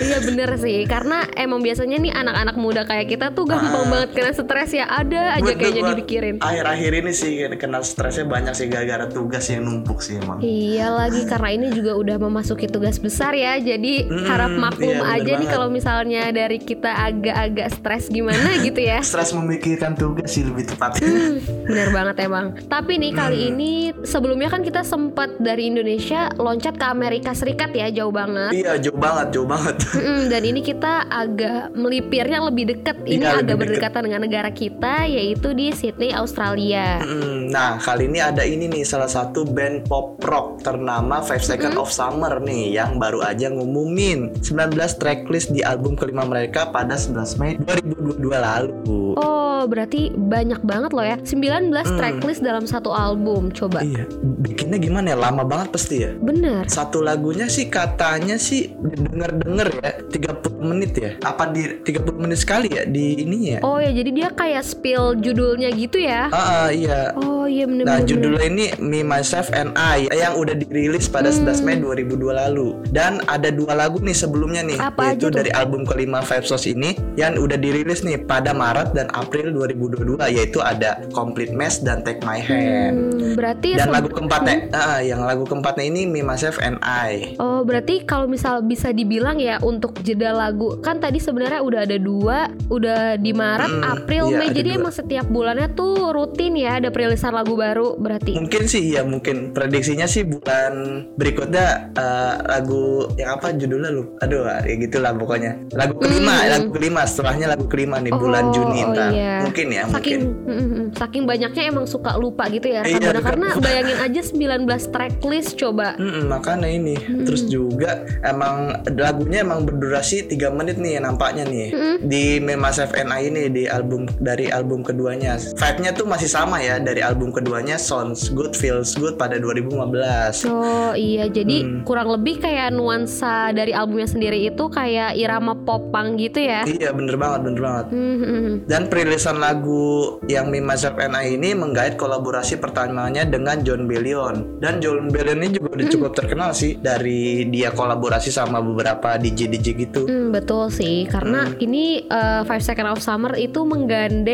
Iya 0.00 0.24
bener 0.24 0.56
sih 0.56 0.88
karena 0.88 1.28
emang 1.36 1.60
biasanya 1.60 2.00
nih 2.00 2.12
anak-anak 2.14 2.56
muda 2.56 2.82
kayak 2.84 3.06
kita 3.06 3.26
tuh 3.30 3.44
gampang 3.44 3.92
banget 3.92 4.10
kena 4.16 4.32
stres 4.32 4.72
ya 4.72 4.86
ada 4.94 5.20
aja 5.34 5.42
Betul 5.44 5.58
kayaknya 5.58 5.82
dipikirin. 5.92 6.34
Akhir-akhir 6.38 6.92
ini 6.94 7.12
sih 7.12 7.30
kena 7.54 7.80
stresnya 7.80 8.24
banyak 8.24 8.52
sih 8.52 8.66
gara-gara 8.66 9.06
tugas 9.06 9.44
yang 9.46 9.62
numpuk 9.62 9.98
sih 9.98 10.16
emang. 10.16 10.38
Iya 10.38 10.88
lagi 10.88 11.24
karena 11.24 11.50
ini 11.52 11.66
juga 11.68 11.94
udah 11.94 12.16
memasuki 12.20 12.66
tugas 12.66 12.96
besar 12.96 13.32
ya 13.32 13.56
Jadi 13.56 13.94
Hmm, 14.04 14.24
harap 14.24 14.52
maklum 14.52 14.94
iya, 14.96 15.14
aja 15.14 15.32
nih 15.34 15.48
kalau 15.48 15.68
misalnya 15.68 16.30
dari 16.30 16.56
kita 16.56 16.88
agak-agak 16.90 17.68
stres 17.72 18.06
gimana 18.06 18.36
gitu 18.62 18.78
ya 18.78 19.00
Stres 19.00 19.32
memikirkan 19.32 19.94
tugas 19.94 20.30
sih 20.30 20.42
lebih 20.42 20.66
tepatnya. 20.66 21.02
Hmm, 21.02 21.36
Bener 21.64 21.88
banget 21.90 22.16
emang 22.20 22.54
Tapi 22.64 22.96
nih 22.96 23.12
kali 23.12 23.32
Hmm. 23.36 23.50
ini 23.52 23.72
sebelumnya 24.02 24.46
kan 24.46 24.60
kita 24.60 24.80
sempat 24.80 25.38
dari 25.38 25.66
Indonesia 25.66 26.04
loncat 26.34 26.74
ke 26.74 26.86
Amerika 26.86 27.32
Serikat 27.32 27.72
ya 27.72 27.90
jauh 27.90 28.10
banget 28.10 28.52
iya, 28.52 28.76
jauh 28.76 28.94
banget, 28.94 29.26
jauh 29.30 29.44
banget. 29.44 29.74
Mm-mm, 29.90 30.20
dan 30.28 30.42
ini 30.42 30.60
kita 30.60 30.92
agak 31.04 31.72
melipirnya 31.72 32.38
lebih 32.40 32.64
deket. 32.68 32.96
Ini 33.02 33.20
Iya, 33.20 33.30
agak 33.36 33.44
deket. 33.48 33.60
berdekatan 33.60 34.02
dengan 34.02 34.20
negara 34.22 34.50
kita, 34.50 34.83
yaitu 35.04 35.52
di 35.52 35.72
Sydney, 35.72 36.12
Australia. 36.12 37.00
Hmm, 37.00 37.32
Nah, 37.44 37.78
kali 37.78 38.10
ini 38.10 38.18
ada 38.18 38.42
ini 38.42 38.66
nih 38.66 38.82
salah 38.82 39.06
satu 39.06 39.46
band 39.46 39.86
pop 39.86 40.18
rock 40.20 40.58
ternama 40.60 41.22
Five 41.22 41.40
Seconds 41.40 41.78
of 41.78 41.86
Summer 41.88 42.42
nih 42.42 42.74
yang 42.74 42.98
baru 42.98 43.22
aja 43.22 43.46
ngumumin 43.46 44.34
19 44.42 44.74
tracklist 44.98 45.48
di 45.48 45.62
album 45.62 45.94
kelima 45.94 46.26
mereka 46.26 46.66
pada 46.66 46.98
11 46.98 47.38
Mei 47.38 47.54
2022 47.54 48.26
lalu. 48.34 49.14
Oh, 49.14 49.62
berarti 49.64 50.10
banyak 50.10 50.66
banget 50.66 50.90
loh 50.90 51.06
ya. 51.06 51.14
19 51.22 51.86
Hmm. 51.86 51.94
tracklist 51.94 52.42
dalam 52.42 52.66
satu 52.66 52.90
album. 52.90 53.54
Coba. 53.54 53.86
Iya, 53.86 54.08
bikinnya 54.42 54.82
gimana 54.82 55.14
ya? 55.14 55.16
Lama 55.20 55.46
banget 55.46 55.68
pasti 55.70 56.02
ya. 56.02 56.10
Bener. 56.18 56.66
Satu 56.66 56.98
lagunya 56.98 57.46
sih 57.46 57.70
katanya 57.70 58.34
sih 58.34 58.74
denger-denger 58.74 59.68
ya 59.78 59.90
30 60.10 60.58
menit 60.58 60.92
ya. 60.98 61.10
Apa 61.22 61.54
di 61.54 61.70
30 61.86 62.18
menit 62.18 62.42
sekali 62.42 62.72
ya 62.72 62.82
di 62.82 63.22
ininya 63.22 63.50
ya? 63.56 63.60
Oh 63.62 63.78
ya, 63.78 63.94
jadi 63.94 64.10
dia 64.10 64.28
kayak 64.32 64.63
spill 64.64 65.12
judulnya 65.14 65.68
gitu 65.70 66.00
ya. 66.00 66.32
Ah, 66.32 66.40
ah, 66.64 66.68
iya. 66.68 67.12
Oh 67.14 67.44
iya 67.44 67.68
bener 67.68 67.84
Nah 67.84 68.00
bener, 68.00 68.00
bener. 68.00 68.08
judulnya 68.08 68.46
ini 68.48 68.64
Me 68.80 69.00
Myself 69.02 69.52
and 69.52 69.76
I 69.76 70.08
yang 70.08 70.34
udah 70.34 70.56
dirilis 70.56 71.06
pada 71.06 71.28
Hmm. 71.28 71.44
11 71.44 71.60
Mei 71.60 71.76
2002 71.76 72.32
lalu 72.32 72.78
dan 72.88 73.20
ada 73.26 73.50
dua 73.50 73.74
lagu 73.74 73.98
nih 73.98 74.14
sebelumnya 74.14 74.62
nih 74.62 74.78
Apa 74.78 75.12
yaitu 75.12 75.28
dari 75.28 75.52
album 75.52 75.84
kelima 75.84 76.22
Five 76.22 76.46
ini 76.64 76.94
yang 77.14 77.36
udah 77.36 77.58
dirilis 77.58 78.00
nih 78.00 78.22
pada 78.22 78.54
Maret 78.54 78.94
dan 78.94 79.10
April 79.12 79.50
2022 79.52 80.24
yaitu 80.30 80.62
ada 80.62 81.02
Complete 81.10 81.50
Mess 81.50 81.78
dan 81.78 82.00
Take 82.00 82.22
My 82.22 82.38
Hand 82.38 82.94
Hmm, 82.94 83.34
berarti 83.34 83.74
dan 83.74 83.90
lagu 83.90 84.08
keempatnya 84.08 84.70
ah, 84.70 85.02
yang 85.02 85.20
lagu 85.20 85.42
keempatnya 85.42 85.84
ini 85.84 86.06
Me 86.06 86.22
Myself 86.22 86.56
and 86.58 86.78
I 86.80 87.34
Oh 87.36 87.60
berarti 87.60 88.06
kalau 88.06 88.24
misal 88.24 88.62
bisa 88.62 88.88
dibilang 88.88 89.36
ya 89.36 89.58
untuk 89.60 89.98
jeda 90.00 90.30
lagu 90.30 90.78
kan 90.78 90.96
tadi 90.96 91.18
sebenarnya 91.18 91.60
udah 91.60 91.80
ada 91.82 91.98
dua 91.98 92.38
udah 92.70 93.18
di 93.18 93.34
Maret, 93.34 93.66
Mm, 93.66 93.82
April, 93.82 94.24
iya, 94.28 94.38
Mei 94.38 94.50
jadi 94.54 94.68
emang 94.76 94.90
setiap 94.90 95.26
bulannya 95.26 95.68
tuh 95.70 96.10
rutin 96.10 96.54
ya 96.54 96.78
ada 96.78 96.88
perilisan 96.88 97.30
lagu 97.30 97.54
baru 97.54 97.96
berarti. 97.96 98.34
mungkin 98.34 98.64
sih 98.64 98.94
ya 98.94 99.02
mungkin. 99.02 99.50
Prediksinya 99.50 100.06
sih 100.06 100.22
bulan 100.22 100.72
berikutnya 101.14 101.66
eh, 101.92 102.34
lagu 102.44 102.84
yang 103.14 103.34
apa 103.34 103.50
judulnya 103.52 103.90
lu? 103.90 104.14
Aduh 104.20 104.46
ya 104.60 104.74
gitulah 104.76 105.12
pokoknya. 105.12 105.58
Lagu 105.72 105.98
kelima 105.98 106.34
Hmm. 106.34 106.50
lagu 106.50 106.68
kelima 106.70 107.02
setelahnya 107.04 107.46
lagu 107.48 107.66
kelima 107.66 107.96
nih 107.98 108.12
bulan 108.12 108.44
Oh, 108.44 108.52
Juni 108.52 108.80
oh 108.80 108.92
ntar. 108.92 109.10
iya. 109.10 109.40
mungkin 109.40 109.66
ya 109.68 109.82
Saking 109.86 110.20
mungkin. 110.20 110.20
mm, 110.44 110.66
mm, 110.68 110.86
saking 110.92 111.22
banyaknya 111.24 111.62
emang 111.66 111.86
suka 111.86 112.14
lupa 112.14 112.46
gitu 112.46 112.68
ya 112.68 112.82
Iya, 112.82 113.16
karena 113.16 113.48
lupa. 113.50 113.62
bayangin 113.62 113.98
aja 113.98 114.20
19 114.20 114.66
tracklist 114.88 115.56
coba. 115.56 115.96
Mm-mm, 115.96 116.26
makanya 116.26 116.68
ini. 116.68 116.94
Terus 117.24 117.46
juga 117.46 117.90
emang 118.20 118.76
lagunya 118.90 119.40
emang 119.40 119.64
berdurasi 119.64 120.26
3 120.26 120.50
menit 120.50 120.76
nih 120.76 120.98
nampaknya 120.98 121.44
nih. 121.44 121.68
Di 122.00 122.38
Me 122.38 122.54
Myself 122.54 122.92
and 122.92 123.08
I 123.08 123.24
ini 123.24 123.48
di 123.48 123.64
album 123.64 124.04
dari 124.16 124.43
album 124.48 124.80
keduanya 124.80 125.36
vibe-nya 125.36 125.92
tuh 125.92 126.04
masih 126.04 126.26
sama 126.26 126.58
ya 126.58 126.76
dari 126.76 127.00
album 127.00 127.30
keduanya 127.30 127.76
Sounds 127.76 128.28
Good 128.28 128.52
Feels 128.54 128.92
Good 128.94 129.14
pada 129.14 129.36
2015 129.36 130.44
Oh 130.46 130.92
iya 130.92 131.26
jadi 131.26 131.56
Hmm. 131.56 131.80
kurang 131.82 132.10
lebih 132.10 132.38
kayak 132.38 132.72
nuansa 132.72 133.24
dari 133.50 133.70
albumnya 133.70 134.04
sendiri 134.06 134.42
itu 134.42 134.64
kayak 134.66 135.14
irama 135.14 135.54
pop 135.56 135.88
punk 135.88 136.18
gitu 136.18 136.40
ya. 136.40 136.66
iya 136.66 136.90
bener 136.90 137.14
banget 137.14 137.40
bener 137.42 137.60
banget 137.60 137.86
Hmm, 137.86 138.16
hmm, 138.16 138.24
hmm. 138.40 138.54
Dan 138.64 138.82
perilisan 138.86 139.38
lagu 139.38 139.84
yang 140.26 140.48
Me 140.48 140.58
Myself 140.58 140.96
and 140.96 141.14
I 141.14 141.32
ini 141.32 141.52
menggait 141.52 141.94
kolaborasi 141.94 142.56
pertamanya 142.56 143.22
dengan 143.22 143.60
John 143.60 143.84
Bellion. 143.84 144.58
Dan 144.58 144.80
John 144.80 145.08
Bellion 145.08 145.38
ini 145.38 145.52
juga 145.52 145.74
udah 145.74 145.86
cukup 145.86 146.12
terkenal 146.14 146.50
sih 146.52 146.74
dari 146.74 147.44
dia 147.46 147.70
kolaborasi 147.70 148.28
sama 148.28 148.58
beberapa 148.58 149.14
DJ-DJ 149.14 149.66
gitu. 149.78 150.00
Hmm, 150.04 150.30
betul 150.30 150.68
sih, 150.68 151.04
karena 151.06 151.46
Hmm. 151.46 151.60
ini 151.60 151.84
uh, 152.06 152.42
Five 152.42 152.62
Second 152.62 152.88
of 152.88 153.00
Summer 153.00 153.36
itu 153.36 153.62
menggandeng 153.62 154.33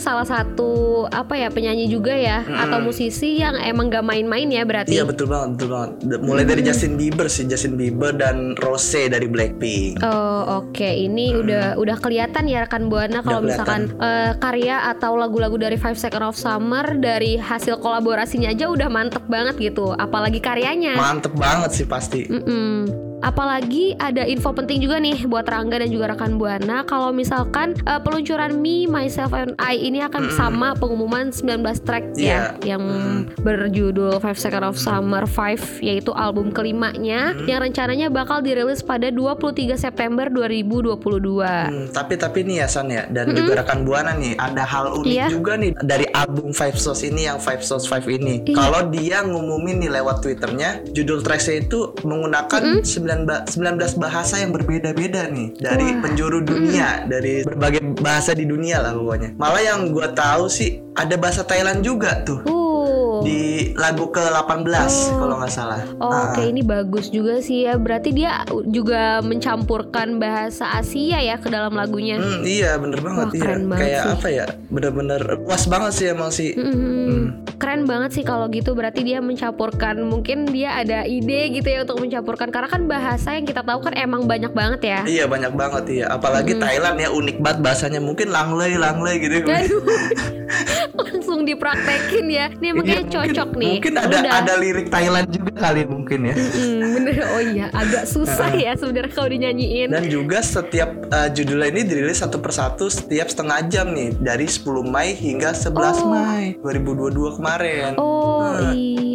salah 0.00 0.24
satu 0.24 1.04
apa 1.12 1.36
ya 1.36 1.52
penyanyi 1.52 1.90
juga 1.90 2.16
ya 2.16 2.46
atau 2.46 2.80
musisi 2.80 3.36
yang 3.36 3.58
emang 3.60 3.92
gak 3.92 4.06
main-main 4.06 4.48
ya 4.48 4.62
berarti. 4.64 4.94
Hmm. 4.94 4.98
Iya 5.02 5.04
betul 5.04 5.26
banget, 5.28 5.48
betul 5.58 5.68
banget. 5.74 5.90
Mulai 6.24 6.44
dari 6.46 6.62
Justin 6.62 6.94
Bieber 6.94 7.26
sih, 7.26 7.44
Justin 7.50 7.74
Bieber 7.74 8.14
dan 8.16 8.54
Rose 8.62 9.10
dari 9.10 9.26
Blackpink. 9.26 10.00
Oh 10.06 10.64
oke, 10.64 10.86
ini 10.86 11.36
udah 11.36 11.76
udah 11.76 11.96
kelihatan 11.98 12.46
ya 12.46 12.64
rekan 12.64 12.86
buana 12.86 13.20
kalau 13.20 13.40
Hmm. 13.40 13.48
Misalkan 13.48 13.82
uh, 13.98 14.36
karya 14.36 14.92
atau 14.92 15.16
lagu-lagu 15.16 15.56
dari 15.56 15.80
Five 15.80 15.96
Second 15.96 16.28
of 16.28 16.36
Summer 16.36 16.84
dari 17.00 17.40
hasil 17.40 17.80
kolaborasinya 17.80 18.52
aja 18.52 18.68
udah 18.68 18.92
mantep 18.92 19.24
banget 19.32 19.56
gitu, 19.56 19.96
apalagi 19.96 20.44
karyanya. 20.44 20.92
Mantep 20.94 21.32
banget 21.40 21.72
sih 21.72 21.86
pasti. 21.88 22.28
Mm-mm. 22.28 23.09
Apalagi 23.20 23.94
ada 23.96 24.22
info 24.22 24.50
penting 24.50 24.80
juga 24.80 24.96
nih 24.96 25.24
buat 25.24 25.44
Rangga 25.44 25.76
dan 25.76 25.88
juga 25.88 26.10
rekan 26.10 26.36
Buana 26.36 26.82
kalau 26.82 27.10
misalkan 27.10 27.76
eh, 27.82 28.00
peluncuran 28.00 28.56
Me, 28.56 28.84
Myself 28.84 29.32
and 29.32 29.52
I 29.56 29.76
ini 29.78 30.00
akan 30.00 30.30
sama 30.30 30.72
pengumuman 30.72 31.28
19 31.28 31.60
track 31.80 32.04
ya 32.14 32.28
Iya. 32.30 32.42
yang 32.66 32.82
berjudul 33.38 34.18
Five 34.18 34.36
Second 34.36 34.64
of 34.64 34.76
Summer 34.76 35.24
5 35.24 35.80
yaitu 35.80 36.12
album 36.12 36.48
kelimanya 36.48 37.34
yang 37.42 37.60
rencananya 37.60 38.06
bakal 38.08 38.40
dirilis 38.40 38.80
pada 38.80 39.08
23 39.08 39.50
September 39.74 40.26
2022. 40.26 40.96
Hmm, 41.42 41.86
tapi 41.90 42.14
tapi 42.14 42.42
nih 42.42 42.56
ya 42.56 42.66
San 42.66 42.88
ya 42.88 43.04
dan 43.06 43.30
juga 43.30 43.60
rekan 43.60 43.82
buana 43.82 44.14
nih 44.14 44.36
ada 44.36 44.62
hal 44.62 44.96
unik 44.96 45.08
Iya. 45.10 45.26
juga 45.28 45.54
nih 45.54 45.74
dari 45.80 46.06
album 46.08 46.50
Five 46.50 46.76
Souls 46.76 47.02
ini 47.02 47.26
yang 47.26 47.36
Five 47.36 47.60
Souls 47.60 47.84
5 47.84 48.06
ini. 48.08 48.44
Iya. 48.44 48.56
Kalau 48.56 48.80
dia 48.88 49.20
ngumumin 49.20 49.76
nih 49.78 49.90
lewat 49.92 50.22
twitternya 50.22 50.86
judul 50.88 51.20
tracknya 51.20 51.38
itu 51.60 51.78
menggunakan 52.02 52.80
19 52.80 52.86
ba- 53.02 53.09
19 53.10 53.50
bahasa 53.98 54.38
yang 54.38 54.54
berbeda-beda 54.54 55.26
nih 55.30 55.56
dari 55.58 55.98
penjuru 55.98 56.42
dunia 56.44 57.04
dari 57.08 57.42
berbagai 57.42 58.00
bahasa 58.00 58.32
di 58.36 58.46
dunia 58.46 58.80
lah 58.82 58.94
pokoknya. 58.94 59.34
Malah 59.36 59.62
yang 59.62 59.90
gua 59.90 60.12
tahu 60.14 60.46
sih 60.46 60.78
ada 60.94 61.14
bahasa 61.18 61.42
Thailand 61.46 61.82
juga 61.82 62.22
tuh 62.22 62.40
Uh. 62.46 62.59
Di 63.22 63.40
lagu 63.72 64.06
ke-18 64.06 64.66
kalau 65.14 65.34
nggak 65.36 65.50
salah. 65.50 65.82
Oh, 65.96 66.08
Ah. 66.10 66.30
Oke 66.30 66.42
ini 66.44 66.60
bagus 66.60 67.08
juga 67.08 67.38
sih 67.38 67.62
ya 67.62 67.74
Berarti 67.74 68.10
dia 68.10 68.42
juga 68.66 69.18
mencampurkan 69.20 70.16
bahasa 70.16 70.68
Asia 70.70 71.18
ya 71.18 71.36
ke 71.36 71.48
dalam 71.48 71.72
lagunya 71.72 72.16
Hmm, 72.16 72.42
iya 72.42 72.74
bener 72.74 72.98
banget 72.98 73.26
Wah, 73.26 73.34
keren 73.36 73.62
banget 73.64 73.82
Kayak 73.84 74.00
sih. 74.00 74.12
apa 74.12 74.28
ya? 74.28 74.46
Bener-bener 74.68 75.20
luas 75.40 75.64
banget 75.64 75.92
sih 75.92 76.06
emang 76.06 76.30
sih. 76.30 76.50
Mhm. 76.52 77.18
Keren 77.56 77.84
banget 77.84 78.10
sih 78.12 78.22
kalau 78.22 78.48
gitu 78.48 78.72
berarti 78.72 79.02
dia 79.02 79.20
mencampurkan 79.20 80.00
mungkin 80.02 80.46
dia 80.46 80.76
ada 80.76 81.02
ide 81.02 81.52
gitu 81.52 81.66
ya 81.66 81.82
untuk 81.82 82.00
mencampurkan 82.00 82.48
karena 82.48 82.68
kan 82.68 82.82
bahasa 82.84 83.32
yang 83.32 83.44
kita 83.44 83.60
tahu 83.60 83.80
kan 83.80 83.94
emang 83.94 84.24
banyak 84.24 84.50
banget 84.50 84.80
ya. 84.82 85.00
Iya 85.04 85.24
banyak 85.26 85.52
banget 85.52 85.84
iya. 85.90 86.06
Apalagi 86.08 86.56
Thailand 86.56 86.96
ya 86.96 87.10
unik 87.10 87.36
banget 87.38 87.58
bahasanya. 87.60 88.00
Mungkin 88.00 88.28
langley 88.28 88.74
langley 88.74 89.14
gitu. 89.18 89.44
Aduh. 89.44 89.82
Langsung 91.40 91.56
dipraktekin 91.56 92.26
ya. 92.28 92.46
Ini 92.52 92.66
emang 92.68 92.84
kayak 92.84 93.08
mungkin- 93.08 93.16
cocok 93.16 93.50
nih. 93.56 93.72
Mungkin 93.80 93.94
ada 93.96 94.16
Udah. 94.20 94.32
ada 94.44 94.54
lirik 94.60 94.92
Thailand 94.92 95.26
juga 95.32 95.52
kali 95.56 95.82
mungkin 95.88 96.18
ya. 96.28 96.34
Hmm, 96.36 96.80
bener 97.00 97.16
oh 97.32 97.40
iya 97.40 97.66
agak 97.72 98.04
susah 98.04 98.52
ya 98.52 98.76
sebenarnya 98.76 99.08
kalau 99.16 99.32
dinyanyiin. 99.32 99.88
Dan 99.88 100.04
juga 100.12 100.44
setiap 100.44 100.92
uh, 101.08 101.32
judulnya 101.32 101.72
ini 101.72 101.82
dirilis 101.88 102.20
satu 102.20 102.44
persatu 102.44 102.92
setiap 102.92 103.32
setengah 103.32 103.72
jam 103.72 103.88
nih 103.96 104.20
dari 104.20 104.44
10 104.44 104.68
Mei 104.84 105.16
hingga 105.16 105.56
11 105.56 106.12
Mei 106.12 106.60
2022 106.60 107.40
kemarin. 107.40 107.96
Oh 107.96 108.60
iya, 108.76 109.09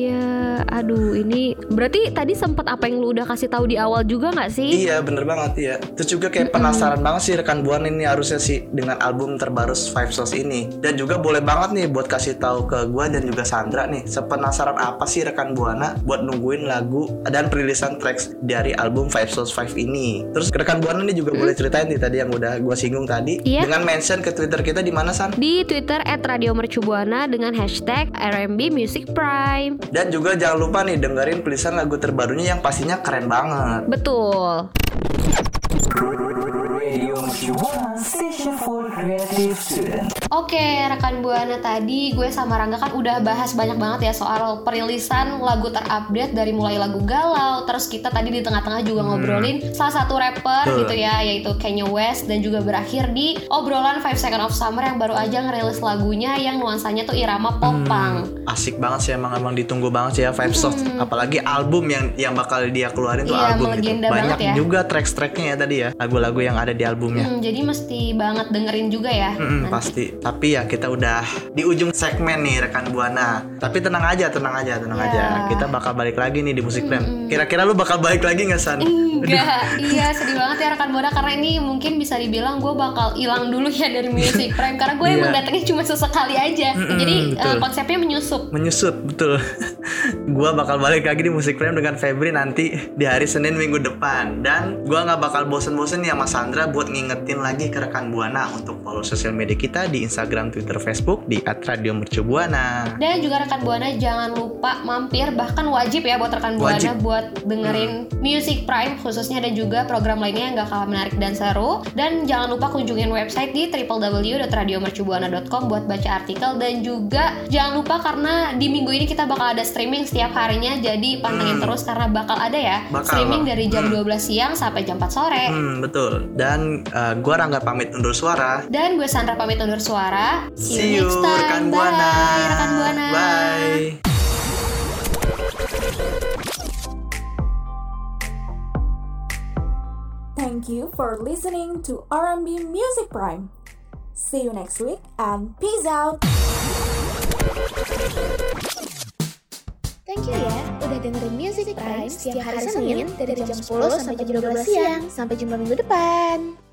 aduh 0.70 1.14
ini 1.14 1.54
berarti 1.72 2.10
tadi 2.12 2.34
sempat 2.34 2.66
apa 2.70 2.86
yang 2.90 3.02
lu 3.02 3.14
udah 3.14 3.26
kasih 3.26 3.50
tahu 3.50 3.70
di 3.70 3.78
awal 3.78 4.02
juga 4.06 4.32
nggak 4.34 4.52
sih? 4.52 4.86
Iya 4.86 5.02
bener 5.02 5.24
banget 5.26 5.54
ya 5.58 5.76
Terus 5.98 6.10
juga 6.12 6.28
kayak 6.30 6.54
penasaran 6.54 7.02
banget 7.02 7.22
sih 7.26 7.34
rekan 7.38 7.62
Buana 7.66 7.90
ini 7.90 8.06
harusnya 8.06 8.38
sih 8.38 8.68
Dengan 8.70 9.00
album 9.02 9.40
terbaru 9.40 9.74
Five 9.74 10.14
Souls 10.14 10.32
ini 10.36 10.70
Dan 10.80 10.96
juga 10.96 11.18
boleh 11.18 11.42
banget 11.42 11.74
nih 11.74 11.86
buat 11.90 12.06
kasih 12.06 12.38
tahu 12.38 12.70
ke 12.70 12.86
gua 12.90 13.10
dan 13.10 13.26
juga 13.26 13.42
Sandra 13.42 13.90
nih 13.90 14.06
Sepenasaran 14.06 14.78
apa 14.78 15.04
sih 15.10 15.26
rekan 15.26 15.58
Buana 15.58 15.98
Buat 16.06 16.24
nungguin 16.28 16.70
lagu 16.70 17.10
dan 17.26 17.50
perilisan 17.50 17.98
tracks 17.98 18.36
dari 18.46 18.72
album 18.78 19.10
Five 19.10 19.32
Souls 19.34 19.52
5 19.52 19.74
ini 19.76 20.24
Terus 20.36 20.54
rekan 20.54 20.80
Buana 20.84 21.02
nih 21.02 21.18
juga 21.18 21.34
boleh 21.34 21.54
ceritain 21.58 21.90
nih 21.90 21.98
tadi 21.98 22.22
yang 22.22 22.30
udah 22.30 22.60
gua 22.62 22.76
singgung 22.78 23.08
tadi 23.08 23.42
Iya. 23.42 23.66
Dengan 23.68 23.82
mention 23.84 24.20
ke 24.22 24.32
Twitter 24.32 24.62
kita 24.62 24.80
di 24.82 24.94
mana 24.94 25.12
San? 25.12 25.34
Di 25.36 25.66
Twitter 25.66 26.00
@radiomercubuana 26.04 27.28
dengan 27.28 27.52
hashtag 27.54 28.10
RMB 28.14 28.60
Music 28.72 29.10
Prime. 29.12 29.78
Dan 29.90 30.10
juga 30.10 30.34
jangan 30.38 30.55
lupa 30.56 30.84
nih 30.84 30.98
dengerin 31.00 31.44
tulisan 31.44 31.76
lagu 31.76 31.96
terbarunya 32.00 32.56
yang 32.56 32.62
pastinya 32.64 33.00
keren 33.04 33.28
banget 33.28 33.88
Betul. 33.92 34.72
Oke, 40.36 40.60
rekan 40.60 41.24
Buana 41.24 41.56
tadi 41.64 42.12
gue 42.12 42.28
sama 42.28 42.60
Rangga 42.60 42.76
kan 42.76 42.92
udah 42.92 43.24
bahas 43.24 43.56
banyak 43.56 43.80
banget 43.80 44.12
ya 44.12 44.14
soal 44.14 44.68
perilisan 44.68 45.40
lagu 45.40 45.72
terupdate 45.72 46.36
dari 46.36 46.52
mulai 46.52 46.76
lagu 46.76 47.00
galau, 47.08 47.64
terus 47.64 47.88
kita 47.88 48.12
tadi 48.12 48.36
di 48.36 48.44
tengah-tengah 48.44 48.84
juga 48.84 49.08
ngobrolin 49.08 49.64
salah 49.72 50.04
satu 50.04 50.20
rapper 50.20 50.76
gitu 50.84 50.92
ya, 50.92 51.24
yaitu 51.24 51.56
Kanye 51.56 51.88
West 51.88 52.28
dan 52.28 52.44
juga 52.44 52.60
berakhir 52.60 53.16
di 53.16 53.40
obrolan 53.48 54.04
Five 54.04 54.20
Second 54.20 54.44
of 54.44 54.52
Summer 54.52 54.84
yang 54.84 55.00
baru 55.00 55.16
aja 55.16 55.40
ngerilis 55.40 55.80
lagunya 55.80 56.36
yang 56.36 56.60
nuansanya 56.60 57.08
tuh 57.08 57.16
irama 57.16 57.56
popang. 57.56 58.28
asik 58.46 58.76
banget 58.76 59.00
sih 59.02 59.12
emang 59.16 59.36
emang 59.40 59.56
ditunggu 59.56 59.88
banget 59.88 60.12
sih 60.16 60.24
ya 60.24 60.32
Five 60.32 60.56
Souls 60.56 60.80
apalagi 60.96 61.40
album 61.44 61.88
yang 61.88 62.12
yang 62.16 62.34
bakal 62.36 62.64
dia 62.70 62.92
keluarin 62.92 63.24
tuh 63.24 63.36
Iya, 63.36 63.56
album 63.56 63.68
gitu. 63.80 64.08
banyak 64.08 64.40
ya. 64.40 64.54
juga 64.56 64.80
tracks-tracknya 64.84 65.46
ya 65.48 65.56
tadi 65.56 65.76
ya 65.80 65.90
lagu-lagu 65.96 66.40
yang 66.44 66.56
ada 66.60 66.72
di 66.76 66.84
albumnya. 66.84 67.24
Hmm, 67.24 67.40
jadi 67.40 67.64
mesti 67.64 68.12
banget 68.16 68.52
dengerin 68.52 68.88
juga 68.92 69.12
ya. 69.12 69.32
Mm-mm, 69.36 69.68
pasti 69.68 70.12
tapi 70.26 70.48
ya 70.52 70.66
kita 70.66 70.90
udah 70.90 71.22
di 71.54 71.62
ujung 71.62 71.94
segmen 71.94 72.42
nih 72.42 72.66
rekan 72.66 72.90
buana. 72.90 73.46
Tapi 73.56 73.78
tenang 73.78 74.02
aja 74.02 74.26
tenang 74.28 74.58
aja 74.58 74.74
tenang 74.76 74.98
Ya. 74.98 75.06
aja 75.06 75.24
kita 75.48 75.70
bakal 75.70 75.94
balik 75.94 76.16
lagi 76.16 76.42
nih 76.42 76.52
di 76.52 76.62
musik 76.62 76.90
Prime 76.90 77.30
kira-kira 77.30 77.62
lu 77.62 77.74
bakal 77.74 78.00
balik 78.00 78.20
lagi 78.20 78.42
nggak 78.44 78.58
san? 78.58 78.82
Enggak, 78.82 79.62
iya 79.86 80.10
sedih 80.12 80.34
banget 80.34 80.58
ya 80.60 80.68
rekan 80.74 80.90
Buana. 80.90 81.10
Karena 81.10 81.32
ini 81.36 81.62
mungkin 81.62 81.96
bisa 81.96 82.18
dibilang 82.18 82.58
gue 82.58 82.74
bakal 82.74 83.14
hilang 83.14 83.48
dulu 83.48 83.70
ya 83.70 83.86
dari 83.88 84.10
Music 84.10 84.52
Prime 84.52 84.78
karena 84.82 84.96
gue 84.96 85.08
emang 85.08 85.30
Iya. 85.30 85.36
datangnya 85.40 85.64
cuma 85.64 85.82
sesekali 85.82 86.36
aja. 86.36 86.74
Mm-mm, 86.74 86.98
Jadi 86.98 87.16
eh, 87.36 87.56
konsepnya 87.56 87.98
menyusup. 87.98 88.50
menyusut 88.50 88.96
betul 89.06 89.38
gua 90.32 90.54
bakal 90.54 90.78
balik 90.78 91.08
lagi 91.08 91.26
di 91.26 91.32
musik 91.32 91.58
Prime 91.58 91.78
dengan 91.78 91.96
Febri 91.96 92.30
nanti 92.34 92.76
di 92.94 93.06
hari 93.08 93.26
Senin 93.26 93.56
minggu 93.56 93.80
depan 93.82 94.44
dan 94.44 94.84
gua 94.86 95.06
nggak 95.08 95.22
bakal 95.22 95.44
bosen-bosen 95.48 96.04
ya 96.04 96.14
Mas 96.14 96.36
Sandra 96.36 96.68
buat 96.68 96.92
ngingetin 96.92 97.40
lagi 97.40 97.72
ke 97.72 97.80
rekan 97.80 98.12
Buana 98.12 98.52
untuk 98.52 98.82
follow 98.84 99.06
sosial 99.06 99.32
media 99.32 99.56
kita 99.56 99.88
di 99.88 100.04
Instagram, 100.04 100.52
Twitter, 100.52 100.76
Facebook 100.78 101.24
di 101.30 101.40
@radiomercubuana. 101.42 102.98
Dan 103.00 103.24
juga 103.24 103.48
rekan 103.48 103.64
Buana 103.64 103.96
jangan 103.96 104.36
lupa 104.36 104.84
mampir 104.84 105.32
bahkan 105.32 105.70
wajib 105.72 106.04
ya 106.04 106.20
buat 106.20 106.34
rekan 106.36 106.60
Buana 106.60 106.76
Wajib. 106.76 107.00
buat 107.00 107.26
dengerin 107.48 108.12
Music 108.20 108.66
Prime 108.68 109.00
khususnya 109.00 109.40
dan 109.40 109.56
juga 109.56 109.86
program 109.86 110.20
lainnya 110.20 110.52
yang 110.52 110.56
gak 110.60 110.70
kalah 110.74 110.88
menarik 110.90 111.16
dan 111.22 111.38
seru. 111.38 111.86
Dan 111.96 112.28
jangan 112.28 112.52
lupa 112.58 112.68
kunjungin 112.74 113.08
website 113.08 113.56
di 113.56 113.72
www.radiomercubuana.com 113.72 115.62
buat 115.72 115.88
baca 115.88 116.10
artikel 116.20 116.58
dan 116.60 116.84
juga 116.84 117.38
jangan 117.48 117.80
lupa 117.80 118.02
karena 118.04 118.52
di 118.58 118.68
minggu 118.68 118.92
ini 118.92 119.06
kita 119.08 119.24
bakal 119.30 119.54
ada 119.56 119.64
streaming 119.64 119.95
setiap 120.04 120.36
harinya 120.36 120.76
jadi 120.84 121.24
pantengin 121.24 121.64
terus 121.64 121.88
karena 121.88 122.12
bakal 122.12 122.36
ada 122.36 122.60
ya 122.60 122.84
Bakal, 122.92 123.08
streaming 123.08 123.48
dari 123.48 123.72
jam 123.72 123.88
12 123.88 124.04
siang 124.20 124.52
sampai 124.52 124.84
jam 124.84 125.00
4 125.00 125.08
sore. 125.08 125.46
Hmm, 125.48 125.80
betul. 125.80 126.36
Dan 126.36 126.84
uh, 126.92 127.16
gua 127.24 127.40
Rangga 127.40 127.64
pamit 127.64 127.96
undur 127.96 128.12
suara. 128.12 128.66
Dan 128.68 129.00
gue 129.00 129.08
Sandra 129.08 129.38
pamit 129.40 129.62
undur 129.62 129.80
suara. 129.80 130.50
See 130.58 131.00
you, 131.00 131.06
next 131.06 131.22
time. 131.22 131.40
rekan 131.40 131.64
Bye, 131.70 131.78
Buana. 131.78 132.12
rekan 132.50 132.70
Buana. 132.76 133.08
Bye. 133.14 133.86
Thank 140.36 140.70
you 140.70 140.92
for 140.96 141.18
listening 141.22 141.84
to 141.84 142.04
R&B 142.10 142.66
Music 142.66 143.10
Prime. 143.10 143.52
See 144.14 144.44
you 144.44 144.54
next 144.54 144.80
week 144.80 145.00
and 145.20 145.54
peace 145.60 145.86
out. 145.86 146.24
Thank 150.06 150.30
you 150.30 150.38
ya, 150.38 150.58
udah 150.86 151.02
dengerin 151.02 151.34
Music 151.34 151.74
Prime 151.74 152.14
setiap 152.14 152.46
hari 152.46 152.70
Senin 152.70 153.10
dari 153.18 153.42
jam 153.42 153.58
10 153.58 154.06
sampai 154.06 154.22
jam 154.22 154.38
12 154.38 154.62
siang. 154.62 155.02
Sampai 155.10 155.34
jumpa 155.34 155.58
minggu 155.58 155.82
depan. 155.82 156.65